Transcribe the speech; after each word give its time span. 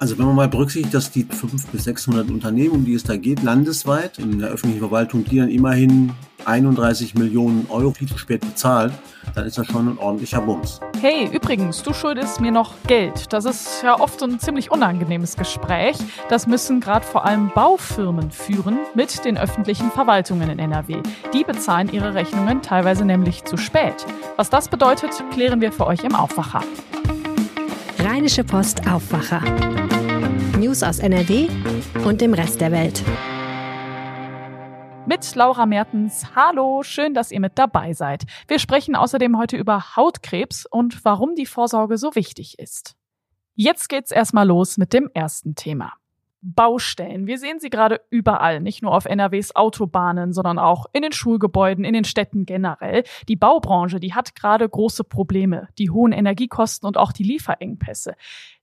Also 0.00 0.16
wenn 0.16 0.24
man 0.24 0.34
mal 0.34 0.48
berücksichtigt, 0.48 0.94
dass 0.94 1.10
die 1.10 1.24
500 1.24 1.72
bis 1.72 1.84
600 1.84 2.30
Unternehmen, 2.30 2.70
um 2.70 2.84
die 2.86 2.94
es 2.94 3.02
da 3.02 3.18
geht, 3.18 3.42
landesweit 3.42 4.18
in 4.18 4.38
der 4.38 4.48
öffentlichen 4.48 4.80
Verwaltung, 4.80 5.26
die 5.26 5.36
dann 5.36 5.50
immerhin 5.50 6.14
31 6.46 7.16
Millionen 7.16 7.66
Euro 7.68 7.90
viel 7.90 8.08
zu 8.08 8.16
spät 8.16 8.40
bezahlt, 8.40 8.94
dann 9.34 9.44
ist 9.44 9.58
das 9.58 9.66
schon 9.66 9.88
ein 9.88 9.98
ordentlicher 9.98 10.40
Bums. 10.40 10.80
Hey, 11.02 11.28
übrigens, 11.30 11.82
du 11.82 11.92
schuldest 11.92 12.40
mir 12.40 12.50
noch 12.50 12.72
Geld. 12.86 13.30
Das 13.30 13.44
ist 13.44 13.82
ja 13.82 14.00
oft 14.00 14.22
ein 14.22 14.40
ziemlich 14.40 14.70
unangenehmes 14.70 15.36
Gespräch. 15.36 15.98
Das 16.30 16.46
müssen 16.46 16.80
gerade 16.80 17.04
vor 17.04 17.26
allem 17.26 17.50
Baufirmen 17.54 18.30
führen 18.30 18.78
mit 18.94 19.22
den 19.26 19.36
öffentlichen 19.36 19.90
Verwaltungen 19.90 20.48
in 20.48 20.58
NRW. 20.58 21.02
Die 21.34 21.44
bezahlen 21.44 21.92
ihre 21.92 22.14
Rechnungen 22.14 22.62
teilweise 22.62 23.04
nämlich 23.04 23.44
zu 23.44 23.58
spät. 23.58 24.06
Was 24.36 24.48
das 24.48 24.70
bedeutet, 24.70 25.10
klären 25.30 25.60
wir 25.60 25.72
für 25.72 25.86
euch 25.86 26.04
im 26.04 26.14
Aufwacher. 26.14 26.62
Rheinische 28.12 28.42
Post 28.42 28.88
Aufwacher. 28.88 29.40
News 30.58 30.82
aus 30.82 30.98
NRW 30.98 31.48
und 32.04 32.20
dem 32.20 32.34
Rest 32.34 32.60
der 32.60 32.72
Welt. 32.72 33.04
Mit 35.06 35.32
Laura 35.36 35.64
Mertens. 35.64 36.34
Hallo, 36.34 36.82
schön, 36.82 37.14
dass 37.14 37.30
ihr 37.30 37.38
mit 37.38 37.56
dabei 37.56 37.92
seid. 37.92 38.24
Wir 38.48 38.58
sprechen 38.58 38.96
außerdem 38.96 39.38
heute 39.38 39.56
über 39.56 39.94
Hautkrebs 39.94 40.66
und 40.66 41.04
warum 41.04 41.36
die 41.36 41.46
Vorsorge 41.46 41.98
so 41.98 42.16
wichtig 42.16 42.58
ist. 42.58 42.96
Jetzt 43.54 43.88
geht's 43.88 44.10
erstmal 44.10 44.48
los 44.48 44.76
mit 44.76 44.92
dem 44.92 45.08
ersten 45.14 45.54
Thema. 45.54 45.92
Baustellen. 46.42 47.26
Wir 47.26 47.38
sehen 47.38 47.60
sie 47.60 47.68
gerade 47.68 48.00
überall, 48.10 48.60
nicht 48.60 48.82
nur 48.82 48.94
auf 48.94 49.04
NRWs 49.04 49.54
Autobahnen, 49.54 50.32
sondern 50.32 50.58
auch 50.58 50.86
in 50.92 51.02
den 51.02 51.12
Schulgebäuden, 51.12 51.84
in 51.84 51.92
den 51.92 52.04
Städten 52.04 52.46
generell. 52.46 53.04
Die 53.28 53.36
Baubranche, 53.36 54.00
die 54.00 54.14
hat 54.14 54.34
gerade 54.34 54.68
große 54.68 55.04
Probleme, 55.04 55.68
die 55.78 55.90
hohen 55.90 56.12
Energiekosten 56.12 56.86
und 56.86 56.96
auch 56.96 57.12
die 57.12 57.24
Lieferengpässe. 57.24 58.14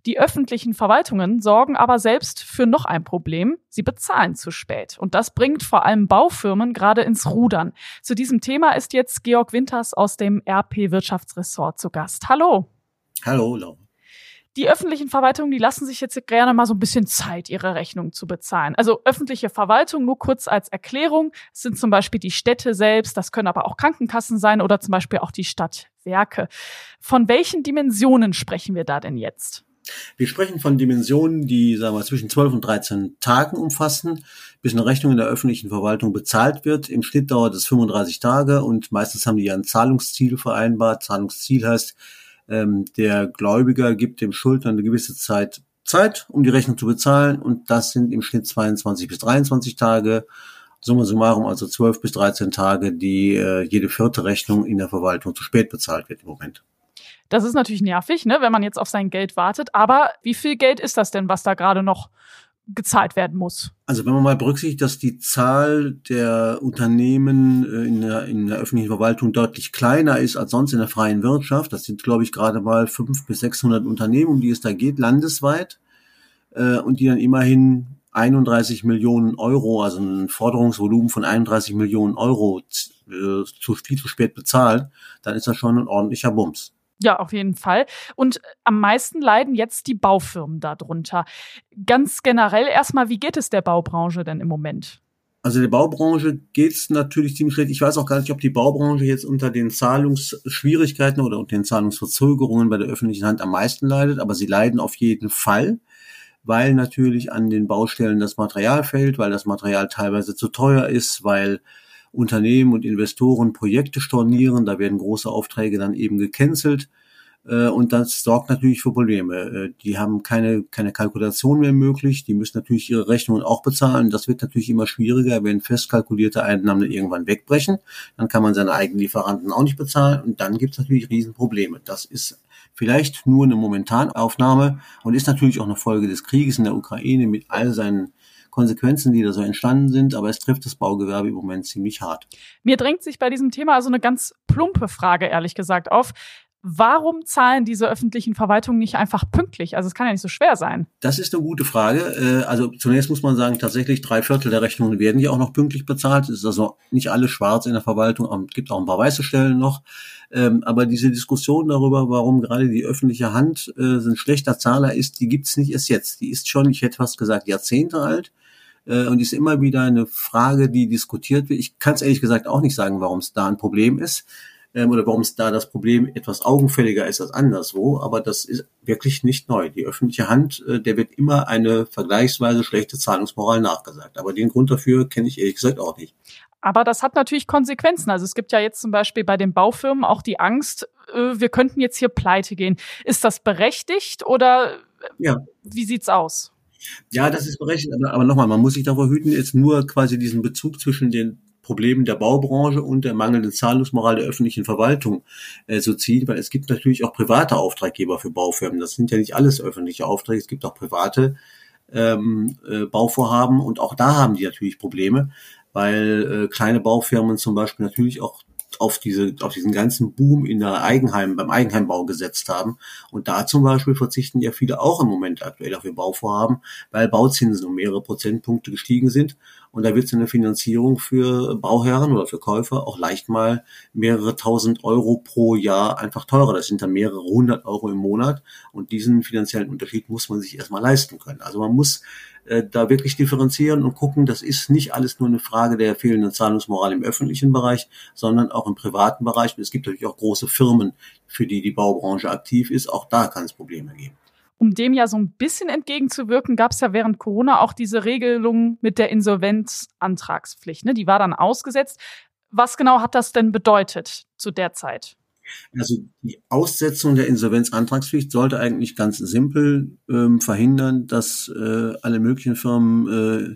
Die 0.05 0.19
öffentlichen 0.19 0.73
Verwaltungen 0.73 1.41
sorgen 1.41 1.75
aber 1.75 1.99
selbst 1.99 2.43
für 2.43 2.65
noch 2.65 2.85
ein 2.85 3.03
Problem. 3.03 3.57
Sie 3.69 3.83
bezahlen 3.83 4.35
zu 4.35 4.51
spät. 4.51 4.97
Und 4.97 5.13
das 5.13 5.33
bringt 5.33 5.63
vor 5.63 5.85
allem 5.85 6.07
Baufirmen 6.07 6.73
gerade 6.73 7.01
ins 7.01 7.29
Rudern. 7.29 7.73
Zu 8.01 8.15
diesem 8.15 8.41
Thema 8.41 8.71
ist 8.71 8.93
jetzt 8.93 9.23
Georg 9.23 9.53
Winters 9.53 9.93
aus 9.93 10.17
dem 10.17 10.41
RP 10.49 10.91
Wirtschaftsressort 10.91 11.79
zu 11.79 11.89
Gast. 11.89 12.29
Hallo. 12.29 12.67
Hallo, 13.25 13.55
Laura 13.55 13.86
die 14.57 14.67
öffentlichen 14.67 15.07
Verwaltungen, 15.07 15.51
die 15.51 15.59
lassen 15.59 15.85
sich 15.85 16.01
jetzt 16.01 16.19
gerne 16.25 16.53
mal 16.53 16.65
so 16.65 16.73
ein 16.73 16.79
bisschen 16.79 17.05
Zeit, 17.05 17.49
ihre 17.49 17.75
Rechnung 17.75 18.11
zu 18.11 18.25
bezahlen. 18.25 18.73
Also 18.75 19.01
öffentliche 19.05 19.49
Verwaltung, 19.49 20.03
nur 20.03 20.17
kurz 20.17 20.47
als 20.47 20.67
Erklärung, 20.69 21.31
sind 21.53 21.77
zum 21.77 21.91
Beispiel 21.91 22.19
die 22.19 22.31
Städte 22.31 22.73
selbst, 22.73 23.15
das 23.15 23.31
können 23.31 23.47
aber 23.47 23.65
auch 23.65 23.77
Krankenkassen 23.77 24.39
sein 24.39 24.61
oder 24.61 24.79
zum 24.79 24.91
Beispiel 24.91 25.19
auch 25.19 25.31
die 25.31 25.43
Stadtwerke. 25.43 26.47
Von 26.99 27.29
welchen 27.29 27.61
Dimensionen 27.61 28.33
sprechen 28.33 28.73
wir 28.73 28.83
da 28.83 28.99
denn 28.99 29.17
jetzt? 29.17 29.63
Wir 30.17 30.27
sprechen 30.27 30.59
von 30.59 30.77
Dimensionen, 30.77 31.47
die 31.47 31.77
sagen 31.77 31.95
wir, 31.95 32.03
zwischen 32.03 32.29
12 32.29 32.53
und 32.53 32.61
13 32.61 33.17
Tagen 33.19 33.55
umfassen, 33.55 34.25
bis 34.61 34.73
eine 34.73 34.85
Rechnung 34.85 35.13
in 35.13 35.17
der 35.17 35.27
öffentlichen 35.27 35.69
Verwaltung 35.69 36.11
bezahlt 36.11 36.65
wird. 36.65 36.89
Im 36.89 37.03
Schnitt 37.03 37.31
dauert 37.31 37.55
es 37.55 37.67
35 37.67 38.19
Tage 38.19 38.63
und 38.63 38.91
meistens 38.91 39.25
haben 39.25 39.37
die 39.37 39.45
ja 39.45 39.53
ein 39.53 39.63
Zahlungsziel 39.63 40.37
vereinbart. 40.37 41.03
Zahlungsziel 41.03 41.65
heißt, 41.65 41.95
ähm, 42.49 42.85
der 42.97 43.27
Gläubiger 43.27 43.95
gibt 43.95 44.21
dem 44.21 44.31
Schuldner 44.31 44.71
eine 44.71 44.83
gewisse 44.83 45.15
Zeit 45.15 45.61
Zeit, 45.83 46.25
um 46.29 46.43
die 46.43 46.49
Rechnung 46.49 46.77
zu 46.77 46.85
bezahlen 46.85 47.41
und 47.41 47.69
das 47.69 47.91
sind 47.91 48.11
im 48.11 48.21
Schnitt 48.21 48.45
22 48.45 49.07
bis 49.07 49.19
23 49.19 49.75
Tage. 49.75 50.27
Summa 50.79 51.05
summarum 51.05 51.45
also 51.45 51.65
12 51.65 52.01
bis 52.01 52.11
13 52.11 52.51
Tage, 52.51 52.93
die 52.93 53.35
äh, 53.35 53.61
jede 53.63 53.89
vierte 53.89 54.23
Rechnung 54.23 54.65
in 54.65 54.77
der 54.77 54.89
Verwaltung 54.89 55.33
zu 55.33 55.43
spät 55.43 55.69
bezahlt 55.69 56.09
wird 56.09 56.21
im 56.21 56.27
Moment. 56.27 56.63
Das 57.29 57.43
ist 57.43 57.53
natürlich 57.53 57.81
nervig, 57.81 58.25
ne, 58.25 58.37
wenn 58.41 58.51
man 58.51 58.63
jetzt 58.63 58.77
auf 58.77 58.87
sein 58.87 59.09
Geld 59.09 59.35
wartet. 59.35 59.73
Aber 59.73 60.11
wie 60.23 60.33
viel 60.33 60.55
Geld 60.55 60.79
ist 60.79 60.97
das 60.97 61.11
denn, 61.11 61.27
was 61.27 61.43
da 61.43 61.55
gerade 61.55 61.83
noch 61.83 62.09
gezahlt 62.67 63.15
werden 63.15 63.37
muss. 63.37 63.71
Also 63.85 64.05
wenn 64.05 64.13
man 64.13 64.23
mal 64.23 64.35
berücksichtigt, 64.35 64.81
dass 64.81 64.99
die 64.99 65.19
Zahl 65.19 65.93
der 66.09 66.59
Unternehmen 66.61 67.65
äh, 67.65 67.87
in 67.87 68.01
der, 68.01 68.25
in 68.25 68.47
der 68.47 68.57
öffentlichen 68.57 68.89
Verwaltung 68.89 69.33
deutlich 69.33 69.71
kleiner 69.71 70.19
ist 70.19 70.35
als 70.35 70.51
sonst 70.51 70.73
in 70.73 70.79
der 70.79 70.87
freien 70.87 71.23
Wirtschaft, 71.23 71.71
das 71.71 71.83
sind 71.83 72.03
glaube 72.03 72.23
ich 72.23 72.31
gerade 72.31 72.59
mal 72.59 72.87
fünf 72.87 73.25
bis 73.25 73.39
600 73.39 73.85
Unternehmen, 73.85 74.31
um 74.31 74.41
die 74.41 74.49
es 74.49 74.61
da 74.61 74.73
geht, 74.73 74.99
landesweit, 74.99 75.79
äh, 76.51 76.77
und 76.79 76.99
die 76.99 77.07
dann 77.07 77.19
immerhin 77.19 77.87
31 78.11 78.83
Millionen 78.83 79.35
Euro, 79.35 79.83
also 79.83 79.99
ein 79.99 80.27
Forderungsvolumen 80.27 81.09
von 81.09 81.23
31 81.23 81.75
Millionen 81.75 82.15
Euro 82.17 82.61
äh, 83.09 83.43
zu 83.61 83.75
viel 83.75 83.97
zu 83.97 84.07
spät 84.07 84.33
bezahlt, 84.33 84.87
dann 85.21 85.35
ist 85.35 85.47
das 85.47 85.55
schon 85.55 85.77
ein 85.77 85.87
ordentlicher 85.87 86.31
Bums. 86.31 86.73
Ja, 86.99 87.17
auf 87.19 87.31
jeden 87.31 87.53
Fall. 87.53 87.85
Und 88.15 88.41
am 88.63 88.79
meisten 88.79 89.21
leiden 89.21 89.53
jetzt 89.53 89.87
die 89.87 89.93
Baufirmen 89.93 90.59
darunter. 90.59 91.25
Ganz 91.85 92.23
generell 92.23 92.67
erstmal, 92.67 93.09
wie 93.09 93.19
geht 93.19 93.37
es 93.37 93.49
der 93.49 93.61
Baubranche 93.61 94.23
denn 94.23 94.39
im 94.39 94.47
Moment? 94.47 95.01
Also 95.43 95.61
der 95.61 95.67
Baubranche 95.67 96.39
geht's 96.53 96.89
natürlich 96.89 97.35
ziemlich 97.35 97.53
schlecht. 97.53 97.71
Ich 97.71 97.79
weiß 97.79 97.97
auch 97.97 98.05
gar 98.05 98.19
nicht, 98.19 98.31
ob 98.31 98.41
die 98.41 98.49
Baubranche 98.49 99.05
jetzt 99.05 99.23
unter 99.23 99.49
den 99.49 99.69
Zahlungsschwierigkeiten 99.69 101.21
oder 101.21 101.37
unter 101.37 101.55
den 101.55 101.63
Zahlungsverzögerungen 101.63 102.69
bei 102.69 102.77
der 102.77 102.87
öffentlichen 102.87 103.25
Hand 103.25 103.39
am 103.39 103.51
meisten 103.51 103.87
leidet, 103.87 104.19
aber 104.19 104.35
sie 104.35 104.47
leiden 104.47 104.79
auf 104.79 104.95
jeden 104.95 105.29
Fall, 105.29 105.79
weil 106.43 106.73
natürlich 106.73 107.31
an 107.31 107.49
den 107.49 107.67
Baustellen 107.67 108.19
das 108.19 108.35
Material 108.37 108.83
fällt, 108.83 109.19
weil 109.19 109.29
das 109.29 109.45
Material 109.45 109.87
teilweise 109.87 110.35
zu 110.35 110.49
teuer 110.49 110.87
ist, 110.87 111.23
weil 111.23 111.61
Unternehmen 112.11 112.73
und 112.73 112.85
Investoren 112.85 113.53
Projekte 113.53 114.01
stornieren, 114.01 114.65
da 114.65 114.79
werden 114.79 114.97
große 114.97 115.29
Aufträge 115.29 115.77
dann 115.77 115.93
eben 115.93 116.17
gecancelt 116.17 116.89
äh, 117.47 117.67
und 117.67 117.93
das 117.93 118.23
sorgt 118.23 118.49
natürlich 118.49 118.81
für 118.81 118.91
Probleme. 118.91 119.35
Äh, 119.35 119.73
die 119.83 119.97
haben 119.97 120.21
keine, 120.23 120.63
keine 120.63 120.91
Kalkulation 120.91 121.59
mehr 121.59 121.71
möglich, 121.71 122.25
die 122.25 122.33
müssen 122.33 122.57
natürlich 122.57 122.89
ihre 122.89 123.07
Rechnungen 123.07 123.43
auch 123.43 123.61
bezahlen. 123.61 124.09
Das 124.09 124.27
wird 124.27 124.41
natürlich 124.41 124.69
immer 124.69 124.85
schwieriger, 124.85 125.43
wenn 125.43 125.61
festkalkulierte 125.61 126.43
Einnahmen 126.43 126.91
irgendwann 126.91 127.27
wegbrechen. 127.27 127.77
Dann 128.17 128.27
kann 128.27 128.43
man 128.43 128.53
seine 128.53 128.73
eigenen 128.73 128.99
Lieferanten 128.99 129.51
auch 129.51 129.63
nicht 129.63 129.77
bezahlen 129.77 130.21
und 130.21 130.41
dann 130.41 130.57
gibt 130.57 130.73
es 130.73 130.79
natürlich 130.79 131.09
Riesenprobleme. 131.09 131.81
Das 131.83 132.05
ist 132.05 132.43
vielleicht 132.73 133.25
nur 133.25 133.45
eine 133.45 133.55
Momentanaufnahme 133.55 134.79
und 135.03 135.13
ist 135.15 135.27
natürlich 135.27 135.59
auch 135.59 135.65
eine 135.65 135.75
Folge 135.75 136.07
des 136.07 136.23
Krieges 136.23 136.57
in 136.57 136.65
der 136.65 136.75
Ukraine 136.75 137.27
mit 137.27 137.45
all 137.47 137.73
seinen 137.73 138.13
Konsequenzen, 138.57 139.13
die 139.13 139.21
da 139.21 139.33
so 139.33 139.43
entstanden 139.43 139.89
sind, 139.89 140.15
aber 140.15 140.29
es 140.29 140.39
trifft 140.39 140.65
das 140.65 140.73
Baugewerbe 140.73 141.27
im 141.27 141.35
Moment 141.35 141.67
ziemlich 141.67 142.01
hart. 142.01 142.27
Mir 142.63 142.75
drängt 142.75 143.03
sich 143.03 143.19
bei 143.19 143.29
diesem 143.29 143.51
Thema 143.51 143.75
also 143.75 143.87
eine 143.87 143.99
ganz 143.99 144.33
plumpe 144.47 144.87
Frage, 144.87 145.27
ehrlich 145.27 145.53
gesagt, 145.53 145.91
auf. 145.91 146.11
Warum 146.63 147.23
zahlen 147.23 147.65
diese 147.65 147.87
öffentlichen 147.87 148.33
Verwaltungen 148.33 148.79
nicht 148.79 148.95
einfach 148.95 149.25
pünktlich? 149.31 149.77
Also 149.77 149.85
es 149.85 149.93
kann 149.93 150.07
ja 150.07 150.11
nicht 150.11 150.23
so 150.23 150.27
schwer 150.27 150.55
sein. 150.55 150.87
Das 151.01 151.19
ist 151.19 151.35
eine 151.35 151.43
gute 151.43 151.65
Frage. 151.65 151.99
Äh, 151.99 152.45
also 152.45 152.69
zunächst 152.69 153.11
muss 153.11 153.21
man 153.21 153.35
sagen, 153.35 153.59
tatsächlich 153.59 154.01
drei 154.01 154.23
Viertel 154.23 154.49
der 154.49 154.63
Rechnungen 154.63 154.97
werden 154.97 155.21
ja 155.21 155.29
auch 155.29 155.37
noch 155.37 155.53
pünktlich 155.53 155.85
bezahlt. 155.85 156.23
Es 156.23 156.39
ist 156.39 156.45
also 156.45 156.77
nicht 156.89 157.11
alles 157.11 157.29
schwarz 157.29 157.67
in 157.67 157.73
der 157.73 157.83
Verwaltung, 157.83 158.47
es 158.49 158.55
gibt 158.55 158.71
auch 158.71 158.79
ein 158.79 158.87
paar 158.87 158.97
weiße 158.97 159.21
Stellen 159.21 159.59
noch. 159.59 159.83
Ähm, 160.31 160.63
aber 160.65 160.87
diese 160.87 161.11
Diskussion 161.11 161.67
darüber, 161.67 162.09
warum 162.09 162.41
gerade 162.41 162.67
die 162.67 162.85
öffentliche 162.85 163.33
Hand 163.33 163.71
äh, 163.77 163.81
ein 163.81 164.17
schlechter 164.17 164.57
Zahler 164.57 164.95
ist, 164.95 165.19
die 165.19 165.27
gibt 165.27 165.45
es 165.45 165.57
nicht 165.57 165.71
erst 165.71 165.89
jetzt. 165.89 166.21
Die 166.21 166.31
ist 166.31 166.49
schon, 166.49 166.69
ich 166.71 166.81
hätte 166.81 166.97
fast 166.97 167.19
gesagt, 167.19 167.47
Jahrzehnte 167.47 168.01
alt 168.01 168.31
äh, 168.87 169.07
und 169.07 169.21
ist 169.21 169.33
immer 169.33 169.61
wieder 169.61 169.81
eine 169.81 170.05
Frage, 170.07 170.69
die 170.69 170.87
diskutiert 170.87 171.49
wird. 171.49 171.59
Ich 171.59 171.79
kann 171.79 171.93
es 171.93 172.01
ehrlich 172.01 172.21
gesagt 172.21 172.47
auch 172.47 172.61
nicht 172.61 172.75
sagen, 172.75 173.01
warum 173.01 173.19
es 173.19 173.33
da 173.33 173.47
ein 173.47 173.57
Problem 173.57 173.99
ist 173.99 174.25
ähm, 174.73 174.91
oder 174.91 175.05
warum 175.05 175.21
es 175.21 175.35
da 175.35 175.51
das 175.51 175.69
Problem 175.69 176.09
etwas 176.13 176.41
augenfälliger 176.41 177.07
ist 177.07 177.21
als 177.21 177.31
anderswo, 177.31 177.99
aber 177.99 178.21
das 178.21 178.45
ist 178.45 178.65
wirklich 178.83 179.23
nicht 179.23 179.49
neu. 179.49 179.69
Die 179.69 179.85
öffentliche 179.85 180.29
Hand, 180.29 180.63
äh, 180.67 180.79
der 180.79 180.97
wird 180.97 181.11
immer 181.13 181.47
eine 181.47 181.85
vergleichsweise 181.85 182.63
schlechte 182.63 182.97
Zahlungsmoral 182.97 183.61
nachgesagt. 183.61 184.17
Aber 184.17 184.33
den 184.33 184.49
Grund 184.49 184.71
dafür 184.71 185.09
kenne 185.09 185.27
ich 185.27 185.39
ehrlich 185.39 185.55
gesagt 185.55 185.79
auch 185.79 185.97
nicht. 185.97 186.15
Aber 186.61 186.83
das 186.83 187.03
hat 187.03 187.15
natürlich 187.15 187.47
Konsequenzen. 187.47 188.09
Also 188.09 188.25
es 188.25 188.33
gibt 188.33 188.51
ja 188.51 188.59
jetzt 188.59 188.81
zum 188.81 188.91
Beispiel 188.91 189.23
bei 189.23 189.37
den 189.37 189.53
Baufirmen 189.53 190.03
auch 190.03 190.21
die 190.21 190.39
Angst, 190.39 190.89
äh, 191.13 191.39
wir 191.39 191.49
könnten 191.49 191.81
jetzt 191.81 191.97
hier 191.97 192.09
pleite 192.09 192.55
gehen. 192.55 192.77
Ist 193.03 193.23
das 193.23 193.39
berechtigt 193.39 194.25
oder 194.25 194.77
ja. 195.17 195.37
wie 195.63 195.85
sieht's 195.85 196.09
aus? 196.09 196.51
Ja, 197.11 197.29
das 197.29 197.47
ist 197.47 197.57
berechtigt, 197.57 197.93
aber, 197.93 198.13
aber 198.13 198.23
nochmal, 198.23 198.47
man 198.47 198.61
muss 198.61 198.73
sich 198.73 198.83
davor 198.83 199.09
hüten, 199.09 199.31
jetzt 199.31 199.55
nur 199.55 199.85
quasi 199.87 200.17
diesen 200.17 200.41
Bezug 200.41 200.79
zwischen 200.79 201.11
den 201.11 201.39
Problemen 201.61 202.05
der 202.05 202.15
Baubranche 202.15 202.81
und 202.81 203.03
der 203.03 203.13
mangelnden 203.13 203.51
Zahlungsmoral 203.51 204.15
der 204.15 204.25
öffentlichen 204.25 204.63
Verwaltung 204.63 205.23
äh, 205.67 205.81
so 205.81 205.93
ziehen, 205.93 206.25
weil 206.27 206.37
es 206.37 206.49
gibt 206.49 206.69
natürlich 206.69 207.03
auch 207.03 207.11
private 207.11 207.57
Auftraggeber 207.57 208.19
für 208.19 208.31
Baufirmen. 208.31 208.79
Das 208.79 208.91
sind 208.91 209.11
ja 209.11 209.17
nicht 209.17 209.35
alles 209.35 209.59
öffentliche 209.59 210.05
Aufträge, 210.05 210.39
es 210.39 210.47
gibt 210.47 210.63
auch 210.63 210.73
private 210.73 211.35
ähm, 211.91 212.57
äh, 212.69 212.85
Bauvorhaben 212.85 213.59
und 213.59 213.79
auch 213.81 213.95
da 213.95 214.15
haben 214.15 214.35
die 214.35 214.45
natürlich 214.45 214.79
Probleme, 214.79 215.29
weil 215.73 216.45
äh, 216.45 216.47
kleine 216.47 216.79
Baufirmen 216.79 217.37
zum 217.37 217.53
Beispiel 217.53 217.85
natürlich 217.85 218.21
auch 218.21 218.43
auf 218.79 218.99
diese, 218.99 219.35
auf 219.41 219.53
diesen 219.53 219.71
ganzen 219.71 220.13
Boom 220.13 220.45
in 220.45 220.59
der 220.59 220.83
Eigenheim, 220.83 221.35
beim 221.35 221.49
Eigenheimbau 221.49 222.05
gesetzt 222.05 222.49
haben. 222.49 222.77
Und 223.11 223.27
da 223.27 223.45
zum 223.45 223.63
Beispiel 223.63 223.95
verzichten 223.95 224.41
ja 224.41 224.51
viele 224.51 224.79
auch 224.79 225.01
im 225.01 225.07
Moment 225.07 225.45
aktuell 225.45 225.75
auf 225.75 225.85
ihr 225.85 225.95
Bauvorhaben, 225.95 226.57
weil 226.91 227.07
Bauzinsen 227.07 227.65
um 227.65 227.75
mehrere 227.75 228.01
Prozentpunkte 228.01 228.71
gestiegen 228.71 229.09
sind 229.09 229.37
Und 229.71 229.83
da 229.83 229.95
wird 229.95 230.07
so 230.07 230.17
eine 230.17 230.27
Finanzierung 230.27 230.97
für 230.97 231.55
Bauherren 231.55 232.11
oder 232.11 232.27
für 232.27 232.39
Käufer 232.39 232.87
auch 232.87 232.97
leicht 232.97 233.29
mal 233.29 233.63
mehrere 233.93 234.35
tausend 234.35 234.83
Euro 234.83 235.17
pro 235.23 235.55
Jahr 235.55 235.99
einfach 235.99 236.25
teurer. 236.25 236.53
Das 236.53 236.67
sind 236.67 236.81
dann 236.81 236.91
mehrere 236.91 237.21
hundert 237.21 237.65
Euro 237.65 237.89
im 237.89 237.97
Monat. 237.97 238.41
Und 238.71 238.91
diesen 238.91 239.23
finanziellen 239.23 239.69
Unterschied 239.69 240.09
muss 240.09 240.29
man 240.29 240.41
sich 240.41 240.57
erstmal 240.57 240.81
leisten 240.81 241.19
können. 241.19 241.41
Also 241.41 241.59
man 241.59 241.73
muss 241.73 242.01
äh, 242.45 242.63
da 242.69 242.89
wirklich 242.89 243.15
differenzieren 243.17 243.83
und 243.83 243.95
gucken, 243.95 244.25
das 244.25 244.41
ist 244.41 244.69
nicht 244.69 244.93
alles 244.93 245.19
nur 245.19 245.27
eine 245.27 245.39
Frage 245.39 245.77
der 245.77 245.95
fehlenden 245.95 246.31
Zahlungsmoral 246.31 246.93
im 246.93 247.03
öffentlichen 247.03 247.51
Bereich, 247.51 247.89
sondern 248.15 248.51
auch 248.51 248.67
im 248.67 248.75
privaten 248.75 249.25
Bereich. 249.25 249.57
Und 249.57 249.63
es 249.63 249.71
gibt 249.71 249.85
natürlich 249.85 250.05
auch 250.05 250.17
große 250.17 250.47
Firmen, 250.47 250.93
für 251.27 251.45
die 251.45 251.61
die 251.61 251.71
Baubranche 251.71 252.29
aktiv 252.29 252.71
ist. 252.71 252.87
Auch 252.87 253.05
da 253.05 253.27
kann 253.27 253.43
es 253.43 253.53
Probleme 253.53 253.93
geben. 253.93 254.15
Um 254.57 254.73
dem 254.73 254.93
ja 254.93 255.07
so 255.07 255.17
ein 255.17 255.31
bisschen 255.31 255.69
entgegenzuwirken, 255.69 256.55
gab 256.55 256.71
es 256.71 256.79
ja 256.79 256.91
während 256.91 257.19
Corona 257.19 257.61
auch 257.61 257.73
diese 257.73 258.05
Regelung 258.05 258.77
mit 258.81 258.97
der 258.97 259.09
Insolvenzantragspflicht. 259.09 260.83
Ne? 260.83 260.93
Die 260.93 261.07
war 261.07 261.19
dann 261.19 261.33
ausgesetzt. 261.33 261.99
Was 262.49 262.77
genau 262.77 263.01
hat 263.01 263.13
das 263.13 263.33
denn 263.33 263.51
bedeutet 263.51 264.25
zu 264.37 264.51
der 264.51 264.73
Zeit? 264.73 265.15
Also 265.77 266.03
die 266.21 266.41
Aussetzung 266.49 267.15
der 267.15 267.27
Insolvenzantragspflicht 267.27 268.31
sollte 268.31 268.59
eigentlich 268.59 268.95
ganz 268.95 269.17
simpel 269.17 269.97
ähm, 270.09 270.41
verhindern, 270.41 271.07
dass 271.07 271.49
äh, 271.49 271.93
alle 272.01 272.19
möglichen 272.19 272.55
Firmen 272.55 273.07
äh, 273.07 273.55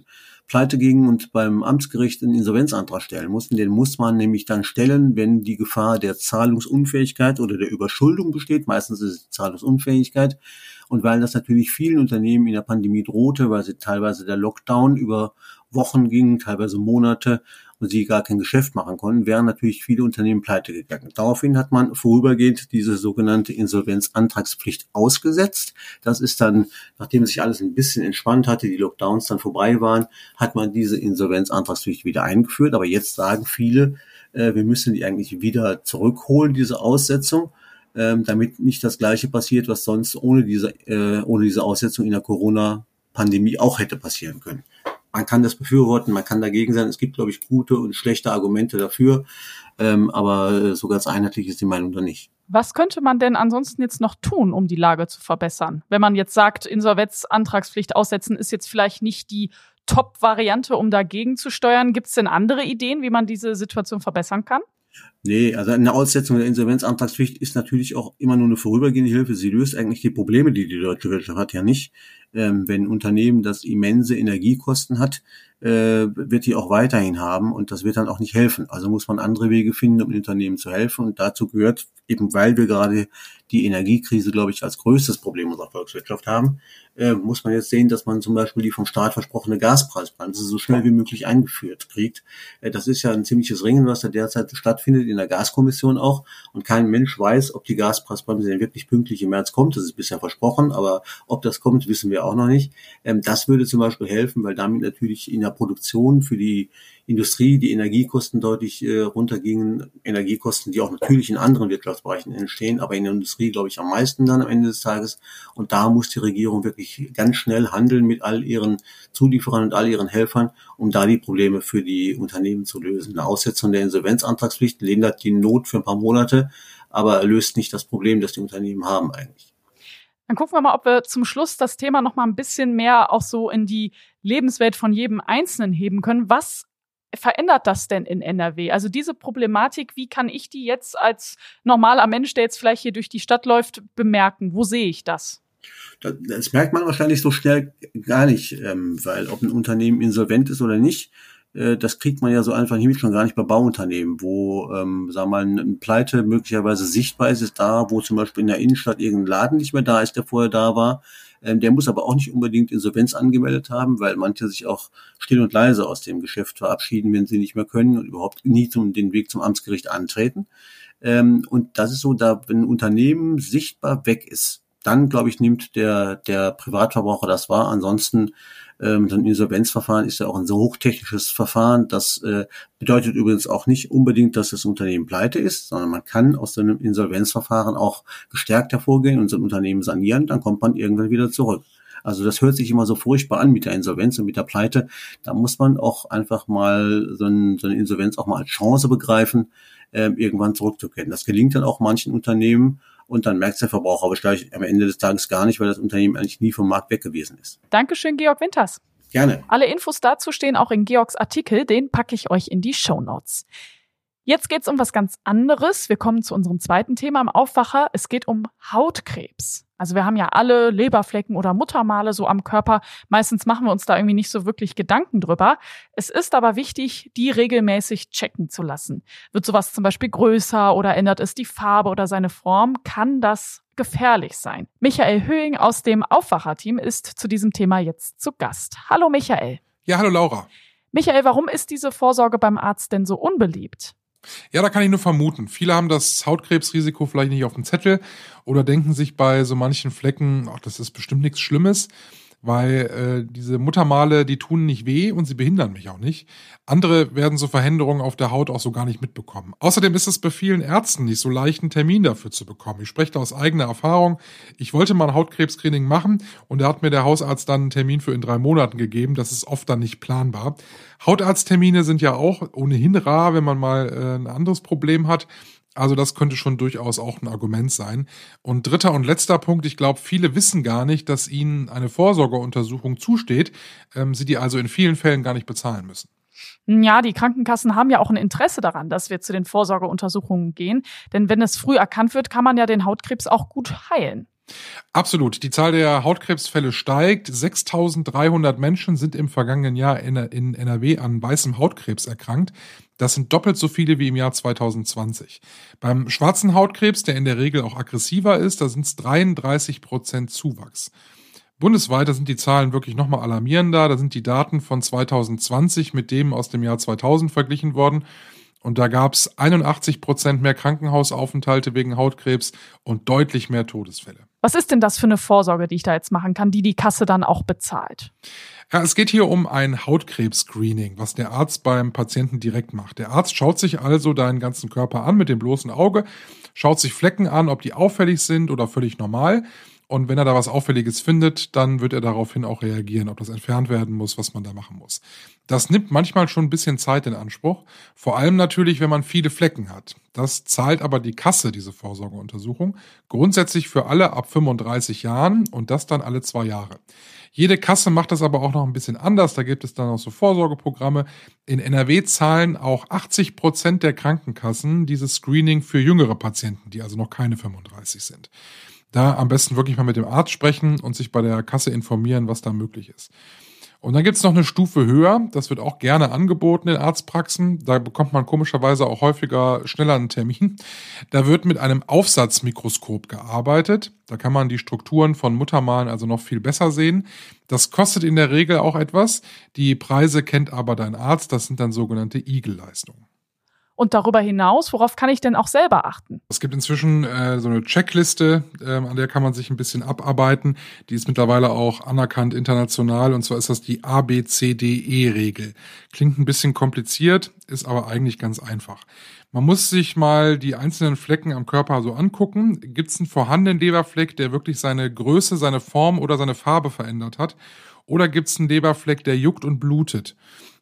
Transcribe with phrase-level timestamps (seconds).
[0.52, 3.56] pleite gingen und beim Amtsgericht einen Insolvenzantrag stellen mussten.
[3.56, 8.68] Den muss man nämlich dann stellen, wenn die Gefahr der Zahlungsunfähigkeit oder der Überschuldung besteht.
[8.68, 10.38] Meistens ist es Zahlungsunfähigkeit.
[10.90, 14.98] Und weil das natürlich vielen Unternehmen in der Pandemie drohte, weil sie teilweise der Lockdown
[14.98, 15.36] über
[15.70, 17.44] Wochen ging, teilweise Monate
[17.82, 21.10] und sie gar kein Geschäft machen konnten, wären natürlich viele Unternehmen pleite gegangen.
[21.16, 25.74] Daraufhin hat man vorübergehend diese sogenannte Insolvenzantragspflicht ausgesetzt.
[26.04, 26.68] Das ist dann,
[27.00, 30.06] nachdem sich alles ein bisschen entspannt hatte, die Lockdowns dann vorbei waren,
[30.38, 32.76] hat man diese Insolvenzantragspflicht wieder eingeführt.
[32.76, 33.96] Aber jetzt sagen viele,
[34.34, 37.52] äh, wir müssen die eigentlich wieder zurückholen, diese Aussetzung.
[37.94, 42.12] Ähm, damit nicht das Gleiche passiert, was sonst ohne diese, äh, ohne diese Aussetzung in
[42.12, 44.64] der Corona-Pandemie auch hätte passieren können
[45.12, 46.88] man kann das befürworten, man kann dagegen sein.
[46.88, 49.26] Es gibt, glaube ich, gute und schlechte Argumente dafür,
[49.78, 52.32] ähm, aber so ganz einheitlich ist die Meinung da nicht.
[52.48, 55.84] Was könnte man denn ansonsten jetzt noch tun, um die Lage zu verbessern?
[55.90, 59.52] Wenn man jetzt sagt, Insolvenzantragspflicht aussetzen ist jetzt vielleicht nicht die
[59.86, 61.94] Top-Variante, um dagegen zu steuern.
[61.94, 64.62] Gibt es denn andere Ideen, wie man diese Situation verbessern kann?
[65.24, 69.36] Nee, also eine Aussetzung der Insolvenzantragspflicht ist natürlich auch immer nur eine vorübergehende Hilfe.
[69.36, 71.94] Sie löst eigentlich die Probleme, die die deutsche Wirtschaft hat, ja nicht.
[72.34, 75.22] Ähm, wenn ein Unternehmen das immense Energiekosten hat,
[75.62, 78.70] äh, wird die auch weiterhin haben und das wird dann auch nicht helfen.
[78.70, 81.06] Also muss man andere Wege finden, um den Unternehmen zu helfen.
[81.06, 83.08] Und dazu gehört, eben weil wir gerade
[83.52, 86.62] die Energiekrise, glaube ich, als größtes Problem unserer Volkswirtschaft haben,
[86.96, 90.58] äh, muss man jetzt sehen, dass man zum Beispiel die vom Staat versprochene Gaspreisbremse so
[90.58, 92.24] schnell wie möglich eingeführt kriegt.
[92.62, 96.26] Äh, das ist ja ein ziemliches Ringen, was da derzeit stattfindet, in der Gaskommission auch.
[96.54, 99.76] Und kein Mensch weiß, ob die Gaspreisbremse denn wirklich pünktlich im März kommt.
[99.76, 102.74] Das ist bisher versprochen, aber ob das kommt, wissen wir auch noch nicht.
[103.04, 106.70] Ähm, das würde zum Beispiel helfen, weil damit natürlich in der Produktion für die
[107.06, 109.92] Industrie die Energiekosten deutlich äh, runtergingen.
[110.04, 113.90] Energiekosten, die auch natürlich in anderen Wirtschaftsbereichen entstehen, aber in der Industrie, glaube ich, am
[113.90, 115.20] meisten dann am Ende des Tages.
[115.54, 118.78] Und da muss die Regierung wirklich ganz schnell handeln mit all ihren
[119.12, 123.18] Zulieferern und all ihren Helfern, um da die Probleme für die Unternehmen zu lösen.
[123.18, 126.50] Eine Aussetzung der Insolvenzantragspflicht lindert die Not für ein paar Monate,
[126.90, 129.52] aber löst nicht das Problem, das die Unternehmen haben eigentlich.
[130.32, 133.12] Dann gucken wir mal, ob wir zum Schluss das Thema noch mal ein bisschen mehr
[133.12, 136.30] auch so in die Lebenswelt von jedem Einzelnen heben können.
[136.30, 136.66] Was
[137.14, 138.72] verändert das denn in NRW?
[138.72, 142.94] Also diese Problematik, wie kann ich die jetzt als normaler Mensch, der jetzt vielleicht hier
[142.94, 144.54] durch die Stadt läuft, bemerken?
[144.54, 145.42] Wo sehe ich das?
[146.00, 150.62] Das merkt man wahrscheinlich so schnell gar nicht, ähm, weil ob ein Unternehmen insolvent ist
[150.62, 151.12] oder nicht,
[151.54, 155.12] äh, das kriegt man ja so einfach nicht schon gar nicht bei Bauunternehmen, wo, ähm,
[155.12, 158.58] sagen wir mal, eine Pleite möglicherweise sichtbar ist, ist da, wo zum Beispiel in der
[158.58, 161.04] Innenstadt irgendein Laden nicht mehr da ist, der vorher da war.
[161.44, 165.42] Ähm, der muss aber auch nicht unbedingt Insolvenz angemeldet haben, weil manche sich auch still
[165.42, 168.94] und leise aus dem Geschäft verabschieden, wenn sie nicht mehr können und überhaupt nie zum,
[168.94, 170.48] den Weg zum Amtsgericht antreten.
[171.02, 175.40] Ähm, und das ist so, da, wenn ein Unternehmen sichtbar weg ist, dann, glaube ich,
[175.40, 177.70] nimmt der, der Privatverbraucher das wahr.
[177.70, 178.32] Ansonsten
[178.82, 181.88] ähm, so ein Insolvenzverfahren ist ja auch ein so hochtechnisches Verfahren.
[181.88, 182.46] Das äh,
[182.80, 186.62] bedeutet übrigens auch nicht unbedingt, dass das Unternehmen pleite ist, sondern man kann aus so
[186.62, 190.26] einem Insolvenzverfahren auch gestärkt hervorgehen und so ein Unternehmen sanieren.
[190.26, 191.64] Dann kommt man irgendwann wieder zurück.
[192.04, 194.88] Also das hört sich immer so furchtbar an mit der Insolvenz und mit der Pleite.
[195.24, 198.88] Da muss man auch einfach mal so, ein, so eine Insolvenz auch mal als Chance
[198.88, 199.52] begreifen,
[199.92, 201.12] äh, irgendwann zurückzukehren.
[201.12, 202.80] Das gelingt dann auch manchen Unternehmen
[203.12, 205.78] und dann merkt der Verbraucher aber gleich am Ende des Tages gar nicht, weil das
[205.78, 207.60] Unternehmen eigentlich nie vom Markt weg gewesen ist.
[207.70, 208.80] Dankeschön, Georg Winters.
[209.12, 209.44] Gerne.
[209.50, 213.02] Alle Infos dazu stehen auch in Georgs Artikel, den packe ich euch in die Show
[213.02, 213.46] Notes.
[214.32, 215.90] Jetzt geht's um was ganz anderes.
[215.90, 217.90] Wir kommen zu unserem zweiten Thema im Aufwacher.
[217.92, 219.66] Es geht um Hautkrebs.
[219.78, 222.80] Also wir haben ja alle Leberflecken oder Muttermale so am Körper.
[223.10, 225.58] Meistens machen wir uns da irgendwie nicht so wirklich Gedanken drüber.
[225.98, 229.04] Es ist aber wichtig, die regelmäßig checken zu lassen.
[229.34, 233.66] Wird sowas zum Beispiel größer oder ändert es die Farbe oder seine Form, kann das
[233.76, 234.70] gefährlich sein.
[234.80, 238.78] Michael Höhing aus dem Aufwacherteam ist zu diesem Thema jetzt zu Gast.
[238.90, 239.60] Hallo Michael.
[239.84, 240.48] Ja, hallo Laura.
[240.94, 243.94] Michael, warum ist diese Vorsorge beim Arzt denn so unbeliebt?
[244.52, 245.48] Ja, da kann ich nur vermuten.
[245.48, 248.00] Viele haben das Hautkrebsrisiko vielleicht nicht auf dem Zettel
[248.46, 251.88] oder denken sich bei so manchen Flecken, ach, das ist bestimmt nichts Schlimmes.
[252.42, 256.28] Weil äh, diese Muttermale, die tun nicht weh und sie behindern mich auch nicht.
[256.66, 259.54] Andere werden so Veränderungen auf der Haut auch so gar nicht mitbekommen.
[259.60, 262.82] Außerdem ist es bei vielen Ärzten nicht so leicht, einen Termin dafür zu bekommen.
[262.82, 264.20] Ich spreche da aus eigener Erfahrung.
[264.58, 268.02] Ich wollte mal ein Hautkrebscreening machen und da hat mir der Hausarzt dann einen Termin
[268.02, 269.14] für in drei Monaten gegeben.
[269.14, 270.56] Das ist oft dann nicht planbar.
[271.06, 275.28] Hautarzttermine sind ja auch ohnehin rar, wenn man mal äh, ein anderes Problem hat.
[275.74, 278.08] Also das könnte schon durchaus auch ein Argument sein.
[278.42, 282.98] Und dritter und letzter Punkt, ich glaube, viele wissen gar nicht, dass ihnen eine Vorsorgeuntersuchung
[282.98, 283.52] zusteht,
[283.96, 286.10] ähm, sie die also in vielen Fällen gar nicht bezahlen müssen.
[286.66, 290.84] Ja, die Krankenkassen haben ja auch ein Interesse daran, dass wir zu den Vorsorgeuntersuchungen gehen.
[291.14, 294.28] Denn wenn es früh erkannt wird, kann man ja den Hautkrebs auch gut heilen.
[294.94, 295.44] Absolut.
[295.44, 297.28] Die Zahl der Hautkrebsfälle steigt.
[297.28, 302.52] 6300 Menschen sind im vergangenen Jahr in, NRW an weißem Hautkrebs erkrankt.
[302.98, 305.42] Das sind doppelt so viele wie im Jahr 2020.
[305.80, 310.30] Beim schwarzen Hautkrebs, der in der Regel auch aggressiver ist, da sind es 33 Prozent
[310.30, 310.92] Zuwachs.
[311.58, 313.88] Bundesweit, da sind die Zahlen wirklich nochmal alarmierender.
[313.88, 318.04] Da sind die Daten von 2020 mit dem aus dem Jahr 2000 verglichen worden.
[318.62, 322.52] Und da gab es 81 Prozent mehr Krankenhausaufenthalte wegen Hautkrebs
[322.84, 324.28] und deutlich mehr Todesfälle.
[324.42, 326.76] Was ist denn das für eine Vorsorge, die ich da jetzt machen kann, die die
[326.76, 328.12] Kasse dann auch bezahlt?
[328.72, 333.00] Ja, es geht hier um ein Hautkrebs-Screening, was der Arzt beim Patienten direkt macht.
[333.00, 336.06] Der Arzt schaut sich also deinen ganzen Körper an mit dem bloßen Auge,
[336.54, 339.44] schaut sich Flecken an, ob die auffällig sind oder völlig normal
[339.92, 343.28] und wenn er da was Auffälliges findet, dann wird er daraufhin auch reagieren, ob das
[343.28, 345.02] entfernt werden muss, was man da machen muss.
[345.52, 347.66] Das nimmt manchmal schon ein bisschen Zeit in Anspruch.
[347.94, 349.96] Vor allem natürlich, wenn man viele Flecken hat.
[350.14, 352.78] Das zahlt aber die Kasse, diese Vorsorgeuntersuchung,
[353.10, 356.80] grundsätzlich für alle ab 35 Jahren und das dann alle zwei Jahre.
[357.34, 359.34] Jede Kasse macht das aber auch noch ein bisschen anders.
[359.34, 361.04] Da gibt es dann auch so Vorsorgeprogramme.
[361.46, 366.96] In NRW zahlen auch 80 Prozent der Krankenkassen dieses Screening für jüngere Patienten, die also
[366.96, 368.30] noch keine 35 sind
[368.92, 372.28] da am besten wirklich mal mit dem Arzt sprechen und sich bei der Kasse informieren,
[372.28, 373.12] was da möglich ist.
[373.82, 377.66] Und dann gibt's noch eine Stufe höher, das wird auch gerne angeboten in Arztpraxen.
[377.66, 380.58] Da bekommt man komischerweise auch häufiger schneller einen Termin.
[381.10, 383.92] Da wird mit einem Aufsatzmikroskop gearbeitet.
[384.06, 387.08] Da kann man die Strukturen von Muttermalen also noch viel besser sehen.
[387.48, 389.24] Das kostet in der Regel auch etwas.
[389.56, 391.32] Die Preise kennt aber dein Arzt.
[391.32, 393.08] Das sind dann sogenannte Igel-Leistungen.
[393.76, 396.22] Und darüber hinaus, worauf kann ich denn auch selber achten?
[396.30, 399.82] Es gibt inzwischen äh, so eine Checkliste, äh, an der kann man sich ein bisschen
[399.82, 400.58] abarbeiten.
[400.90, 405.54] Die ist mittlerweile auch anerkannt international und zwar ist das die ABCDE-Regel.
[405.92, 408.84] Klingt ein bisschen kompliziert, ist aber eigentlich ganz einfach.
[409.32, 412.60] Man muss sich mal die einzelnen Flecken am Körper so angucken.
[412.60, 417.18] Gibt es einen vorhandenen Leberfleck, der wirklich seine Größe, seine Form oder seine Farbe verändert
[417.18, 417.38] hat?
[417.86, 420.16] Oder gibt es einen Leberfleck, der juckt und blutet?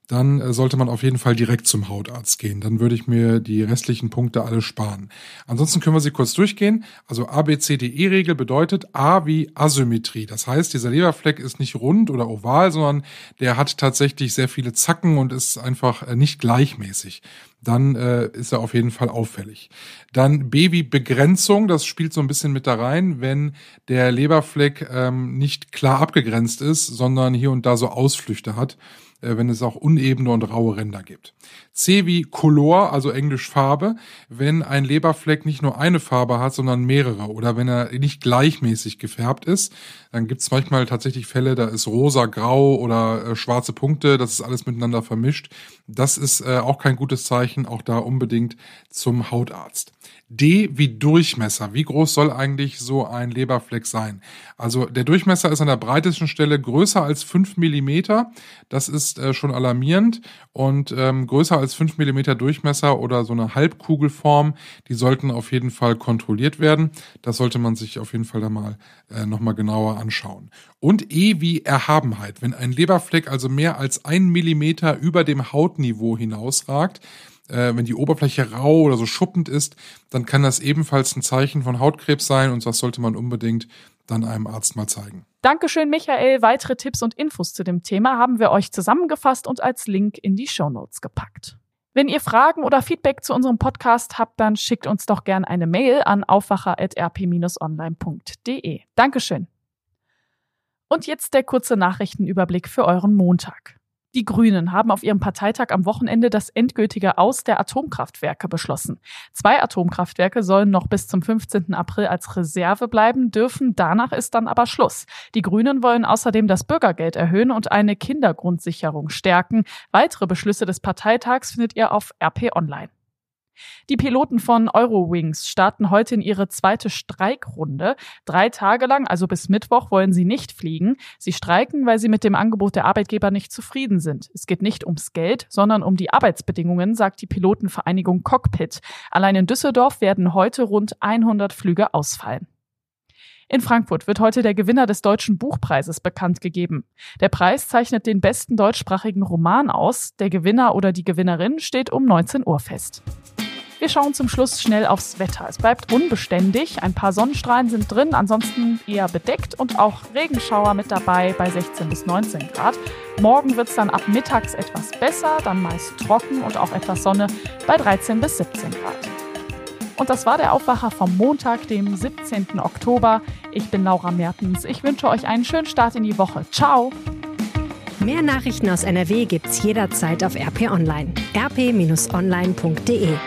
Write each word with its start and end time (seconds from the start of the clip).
Dann 0.09 0.41
äh, 0.41 0.53
sollte 0.53 0.75
man 0.75 0.89
auf 0.89 1.03
jeden 1.03 1.19
Fall 1.19 1.35
direkt 1.35 1.67
zum 1.67 1.87
Hautarzt 1.87 2.39
gehen. 2.39 2.59
Dann 2.61 2.79
würde 2.79 2.95
ich 2.95 3.07
mir 3.07 3.39
die 3.39 3.61
restlichen 3.61 4.09
Punkte 4.09 4.43
alle 4.43 4.61
sparen. 4.61 5.09
Ansonsten 5.45 5.79
können 5.79 5.95
wir 5.95 6.01
sie 6.01 6.09
kurz 6.11 6.33
durchgehen. 6.33 6.83
Also 7.05 7.29
ABCDE-Regel 7.29 8.33
bedeutet 8.33 8.93
A 8.93 9.27
wie 9.27 9.51
Asymmetrie. 9.53 10.25
Das 10.25 10.47
heißt, 10.47 10.73
dieser 10.73 10.89
Leberfleck 10.89 11.39
ist 11.39 11.59
nicht 11.59 11.75
rund 11.75 12.09
oder 12.09 12.27
oval, 12.27 12.71
sondern 12.71 13.05
der 13.39 13.55
hat 13.55 13.77
tatsächlich 13.77 14.33
sehr 14.33 14.49
viele 14.49 14.73
Zacken 14.73 15.19
und 15.19 15.31
ist 15.31 15.59
einfach 15.59 16.01
äh, 16.01 16.15
nicht 16.15 16.39
gleichmäßig 16.39 17.21
dann 17.61 17.95
äh, 17.95 18.27
ist 18.27 18.53
er 18.53 18.59
auf 18.59 18.73
jeden 18.73 18.89
Fall 18.89 19.09
auffällig. 19.09 19.69
Dann 20.13 20.49
B 20.49 20.71
wie 20.71 20.83
Begrenzung, 20.83 21.67
das 21.67 21.85
spielt 21.85 22.13
so 22.13 22.21
ein 22.21 22.27
bisschen 22.27 22.53
mit 22.53 22.67
da 22.67 22.75
rein, 22.75 23.19
wenn 23.19 23.53
der 23.89 24.13
Leberfleck 24.13 24.87
ähm, 24.89 25.37
nicht 25.37 25.73
klar 25.73 25.99
abgegrenzt 25.99 26.61
ist, 26.61 26.87
sondern 26.87 27.33
hier 27.33 27.51
und 27.51 27.65
da 27.65 27.75
so 27.75 27.89
Ausflüchte 27.89 28.55
hat. 28.55 28.77
Äh, 29.21 29.35
wenn 29.35 29.49
es 29.49 29.61
auch 29.61 29.75
unebene 29.75 30.31
und 30.31 30.43
raue 30.43 30.77
Ränder 30.77 31.03
gibt. 31.03 31.33
C 31.73 32.05
wie 32.05 32.21
Color, 32.21 32.93
also 32.93 33.11
Englisch 33.11 33.49
Farbe, 33.49 33.95
wenn 34.29 34.63
ein 34.63 34.85
Leberfleck 34.85 35.45
nicht 35.45 35.61
nur 35.61 35.77
eine 35.77 35.99
Farbe 35.99 36.39
hat, 36.39 36.53
sondern 36.53 36.85
mehrere 36.85 37.29
oder 37.29 37.57
wenn 37.57 37.67
er 37.67 37.91
nicht 37.91 38.21
gleichmäßig 38.21 38.97
gefärbt 38.97 39.43
ist, 39.43 39.73
dann 40.13 40.27
gibt 40.27 40.39
es 40.39 40.51
manchmal 40.51 40.85
tatsächlich 40.85 41.25
Fälle, 41.25 41.55
da 41.55 41.65
ist 41.65 41.88
rosa, 41.88 42.27
grau 42.27 42.75
oder 42.75 43.31
äh, 43.31 43.35
schwarze 43.35 43.73
Punkte, 43.73 44.17
das 44.17 44.31
ist 44.31 44.41
alles 44.41 44.65
miteinander 44.65 45.03
vermischt. 45.03 45.49
Das 45.85 46.17
ist 46.17 46.39
äh, 46.39 46.59
auch 46.59 46.77
kein 46.77 46.95
gutes 46.95 47.25
Zeichen, 47.25 47.65
auch 47.65 47.81
da 47.81 47.97
unbedingt 47.97 48.55
zum 48.89 49.31
Hautarzt. 49.31 49.91
D 50.29 50.69
wie 50.73 50.89
Durchmesser. 50.89 51.73
Wie 51.73 51.83
groß 51.83 52.13
soll 52.13 52.31
eigentlich 52.31 52.77
so 52.77 53.07
ein 53.07 53.31
Leberfleck 53.31 53.88
sein? 53.88 54.21
Also 54.57 54.85
der 54.85 55.03
Durchmesser 55.03 55.51
ist 55.51 55.59
an 55.59 55.67
der 55.67 55.77
breitesten 55.77 56.27
Stelle 56.27 56.61
größer 56.61 57.01
als 57.01 57.23
fünf 57.23 57.57
Millimeter. 57.57 58.31
Das 58.69 58.89
ist 59.09 59.19
äh, 59.19 59.33
schon 59.33 59.53
alarmierend. 59.53 60.21
Und 60.53 60.93
ähm, 60.95 61.27
größer 61.27 61.57
als 61.57 61.73
fünf 61.73 61.97
Millimeter 61.97 62.35
Durchmesser 62.35 62.99
oder 62.99 63.23
so 63.23 63.33
eine 63.33 63.55
Halbkugelform, 63.55 64.55
die 64.87 64.93
sollten 64.93 65.31
auf 65.31 65.51
jeden 65.51 65.71
Fall 65.71 65.95
kontrolliert 65.95 66.59
werden. 66.59 66.91
Das 67.21 67.37
sollte 67.37 67.59
man 67.59 67.75
sich 67.75 67.99
auf 67.99 68.11
jeden 68.11 68.25
Fall 68.25 68.41
da 68.41 68.49
mal 68.49 68.77
äh, 69.09 69.25
nochmal 69.25 69.55
genauer 69.55 69.97
anschauen. 69.97 70.49
Und 70.79 71.11
E 71.11 71.41
wie 71.41 71.61
Erhabenheit. 71.61 72.41
Wenn 72.41 72.53
ein 72.53 72.71
Leberfleck 72.71 73.29
also 73.29 73.49
mehr 73.49 73.79
als 73.79 74.05
ein 74.05 74.29
Millimeter 74.29 74.97
über 74.97 75.23
dem 75.23 75.51
Hautniveau 75.51 76.17
hinausragt, 76.17 77.01
äh, 77.50 77.75
wenn 77.75 77.86
die 77.86 77.96
Oberfläche 77.96 78.51
rau 78.51 78.82
oder 78.82 78.98
so 78.98 79.06
schuppend 79.06 79.50
ist, 79.50 79.75
dann 80.10 80.25
kann 80.25 80.44
das 80.44 80.60
ebenfalls 80.60 81.15
ein 81.15 81.22
Zeichen 81.22 81.63
von 81.63 81.79
Hautkrebs 81.79 82.27
sein 82.27 82.51
und 82.51 82.65
das 82.65 82.77
sollte 82.77 83.01
man 83.01 83.15
unbedingt 83.15 83.68
dann 84.08 84.24
einem 84.24 84.48
Arzt 84.48 84.75
mal 84.75 84.88
zeigen. 84.88 85.25
Dankeschön, 85.41 85.89
Michael. 85.89 86.41
Weitere 86.41 86.75
Tipps 86.75 87.01
und 87.01 87.13
Infos 87.13 87.53
zu 87.53 87.63
dem 87.63 87.84
Thema 87.84 88.18
haben 88.18 88.39
wir 88.39 88.51
euch 88.51 88.72
zusammengefasst 88.72 89.48
und 89.48 89.63
als 89.63 89.88
Link 89.88 90.18
in 90.22 90.36
die 90.36 90.48
Show 90.48 90.70
Notes 90.70 91.01
gepackt. 91.01 91.58
Wenn 91.94 92.08
ihr 92.08 92.20
Fragen 92.20 92.63
oder 92.63 92.82
Feedback 92.82 93.24
zu 93.24 93.34
unserem 93.34 93.58
Podcast 93.58 94.20
habt, 94.20 94.39
dann 94.39 94.56
schickt 94.56 94.88
uns 94.88 95.06
doch 95.06 95.24
gern 95.24 95.46
eine 95.46 95.68
Mail 95.68 96.01
an 96.03 96.24
aufwacher.rp-online.de. 96.24 98.82
Dankeschön. 98.96 99.48
Und 100.88 101.08
jetzt 101.08 101.34
der 101.34 101.44
kurze 101.44 101.77
Nachrichtenüberblick 101.77 102.68
für 102.68 102.86
euren 102.86 103.13
Montag. 103.13 103.78
Die 104.15 104.25
Grünen 104.25 104.71
haben 104.71 104.89
auf 104.89 105.03
ihrem 105.03 105.19
Parteitag 105.19 105.67
am 105.69 105.85
Wochenende 105.85 106.31
das 106.31 106.49
endgültige 106.49 107.19
Aus 107.19 107.43
der 107.43 107.59
Atomkraftwerke 107.59 108.47
beschlossen. 108.47 108.99
Zwei 109.33 109.61
Atomkraftwerke 109.61 110.41
sollen 110.41 110.71
noch 110.71 110.87
bis 110.87 111.07
zum 111.07 111.21
15. 111.21 111.75
April 111.75 112.07
als 112.07 112.35
Reserve 112.35 112.87
bleiben 112.87 113.29
dürfen. 113.29 113.75
Danach 113.75 114.11
ist 114.11 114.33
dann 114.33 114.47
aber 114.47 114.65
Schluss. 114.65 115.05
Die 115.35 115.43
Grünen 115.43 115.83
wollen 115.83 116.05
außerdem 116.05 116.47
das 116.47 116.63
Bürgergeld 116.63 117.15
erhöhen 117.15 117.51
und 117.51 117.71
eine 117.71 117.95
Kindergrundsicherung 117.95 119.09
stärken. 119.09 119.63
Weitere 119.91 120.25
Beschlüsse 120.25 120.65
des 120.65 120.79
Parteitags 120.79 121.51
findet 121.51 121.75
ihr 121.75 121.91
auf 121.91 122.11
RP 122.19 122.55
Online. 122.55 122.89
Die 123.89 123.97
Piloten 123.97 124.39
von 124.39 124.69
Eurowings 124.69 125.47
starten 125.47 125.89
heute 125.89 126.15
in 126.15 126.21
ihre 126.21 126.47
zweite 126.47 126.89
Streikrunde. 126.89 127.95
Drei 128.25 128.49
Tage 128.49 128.85
lang, 128.85 129.07
also 129.07 129.27
bis 129.27 129.49
Mittwoch, 129.49 129.91
wollen 129.91 130.13
sie 130.13 130.25
nicht 130.25 130.51
fliegen. 130.51 130.97
Sie 131.17 131.33
streiken, 131.33 131.85
weil 131.85 131.99
sie 131.99 132.09
mit 132.09 132.23
dem 132.23 132.35
Angebot 132.35 132.75
der 132.75 132.85
Arbeitgeber 132.85 133.31
nicht 133.31 133.51
zufrieden 133.51 133.99
sind. 133.99 134.29
Es 134.33 134.45
geht 134.45 134.61
nicht 134.61 134.85
ums 134.85 135.13
Geld, 135.13 135.45
sondern 135.49 135.83
um 135.83 135.95
die 135.95 136.11
Arbeitsbedingungen, 136.11 136.95
sagt 136.95 137.21
die 137.21 137.27
Pilotenvereinigung 137.27 138.23
Cockpit. 138.23 138.79
Allein 139.11 139.35
in 139.35 139.47
Düsseldorf 139.47 140.01
werden 140.01 140.33
heute 140.33 140.63
rund 140.63 141.01
100 141.01 141.53
Flüge 141.53 141.93
ausfallen. 141.93 142.47
In 143.51 143.61
Frankfurt 143.61 144.05
wird 144.05 144.19
heute 144.19 144.43
der 144.43 144.53
Gewinner 144.53 144.85
des 144.85 145.01
Deutschen 145.01 145.39
Buchpreises 145.39 145.99
bekannt 145.99 146.39
gegeben. 146.39 146.85
Der 147.19 147.29
Preis 147.29 147.67
zeichnet 147.67 148.05
den 148.05 148.21
besten 148.21 148.55
deutschsprachigen 148.55 149.23
Roman 149.23 149.71
aus. 149.71 150.15
Der 150.17 150.29
Gewinner 150.29 150.75
oder 150.75 150.91
die 150.91 151.03
Gewinnerin 151.03 151.57
steht 151.57 151.89
um 151.89 152.05
19 152.05 152.45
Uhr 152.45 152.59
fest. 152.59 153.01
Wir 153.79 153.88
schauen 153.88 154.13
zum 154.13 154.27
Schluss 154.27 154.62
schnell 154.62 154.86
aufs 154.86 155.19
Wetter. 155.19 155.45
Es 155.48 155.57
bleibt 155.57 155.93
unbeständig, 155.93 156.83
ein 156.83 156.93
paar 156.93 157.13
Sonnenstrahlen 157.13 157.69
sind 157.69 157.89
drin, 157.89 158.13
ansonsten 158.13 158.81
eher 158.88 159.07
bedeckt 159.07 159.57
und 159.57 159.79
auch 159.79 160.01
Regenschauer 160.13 160.74
mit 160.74 160.91
dabei 160.91 161.33
bei 161.38 161.50
16 161.50 161.88
bis 161.88 162.05
19 162.05 162.50
Grad. 162.53 162.75
Morgen 163.21 163.55
wird 163.55 163.69
es 163.69 163.75
dann 163.75 163.89
ab 163.89 164.01
mittags 164.07 164.53
etwas 164.53 164.91
besser, 165.00 165.38
dann 165.45 165.62
meist 165.62 165.98
trocken 165.98 166.41
und 166.41 166.57
auch 166.57 166.74
etwas 166.74 167.03
Sonne 167.03 167.27
bei 167.67 167.77
13 167.77 168.19
bis 168.19 168.38
17 168.38 168.69
Grad. 168.71 168.98
Und 169.95 170.09
das 170.09 170.25
war 170.25 170.38
der 170.38 170.51
Aufwacher 170.51 170.91
vom 170.91 171.15
Montag, 171.15 171.65
dem 171.69 171.95
17. 171.95 172.59
Oktober. 172.59 173.21
Ich 173.53 173.69
bin 173.69 173.86
Laura 173.86 174.12
Mertens. 174.12 174.65
Ich 174.65 174.83
wünsche 174.83 175.07
euch 175.07 175.25
einen 175.25 175.45
schönen 175.45 175.65
Start 175.65 175.95
in 175.95 176.03
die 176.03 176.17
Woche. 176.17 176.45
Ciao! 176.51 176.91
Mehr 178.00 178.21
Nachrichten 178.21 178.69
aus 178.69 178.83
NRW 178.83 179.24
gibt's 179.25 179.63
jederzeit 179.63 180.21
auf 180.24 180.36
RP 180.36 180.69
Online. 180.69 181.13
rp-online.de 181.33 183.17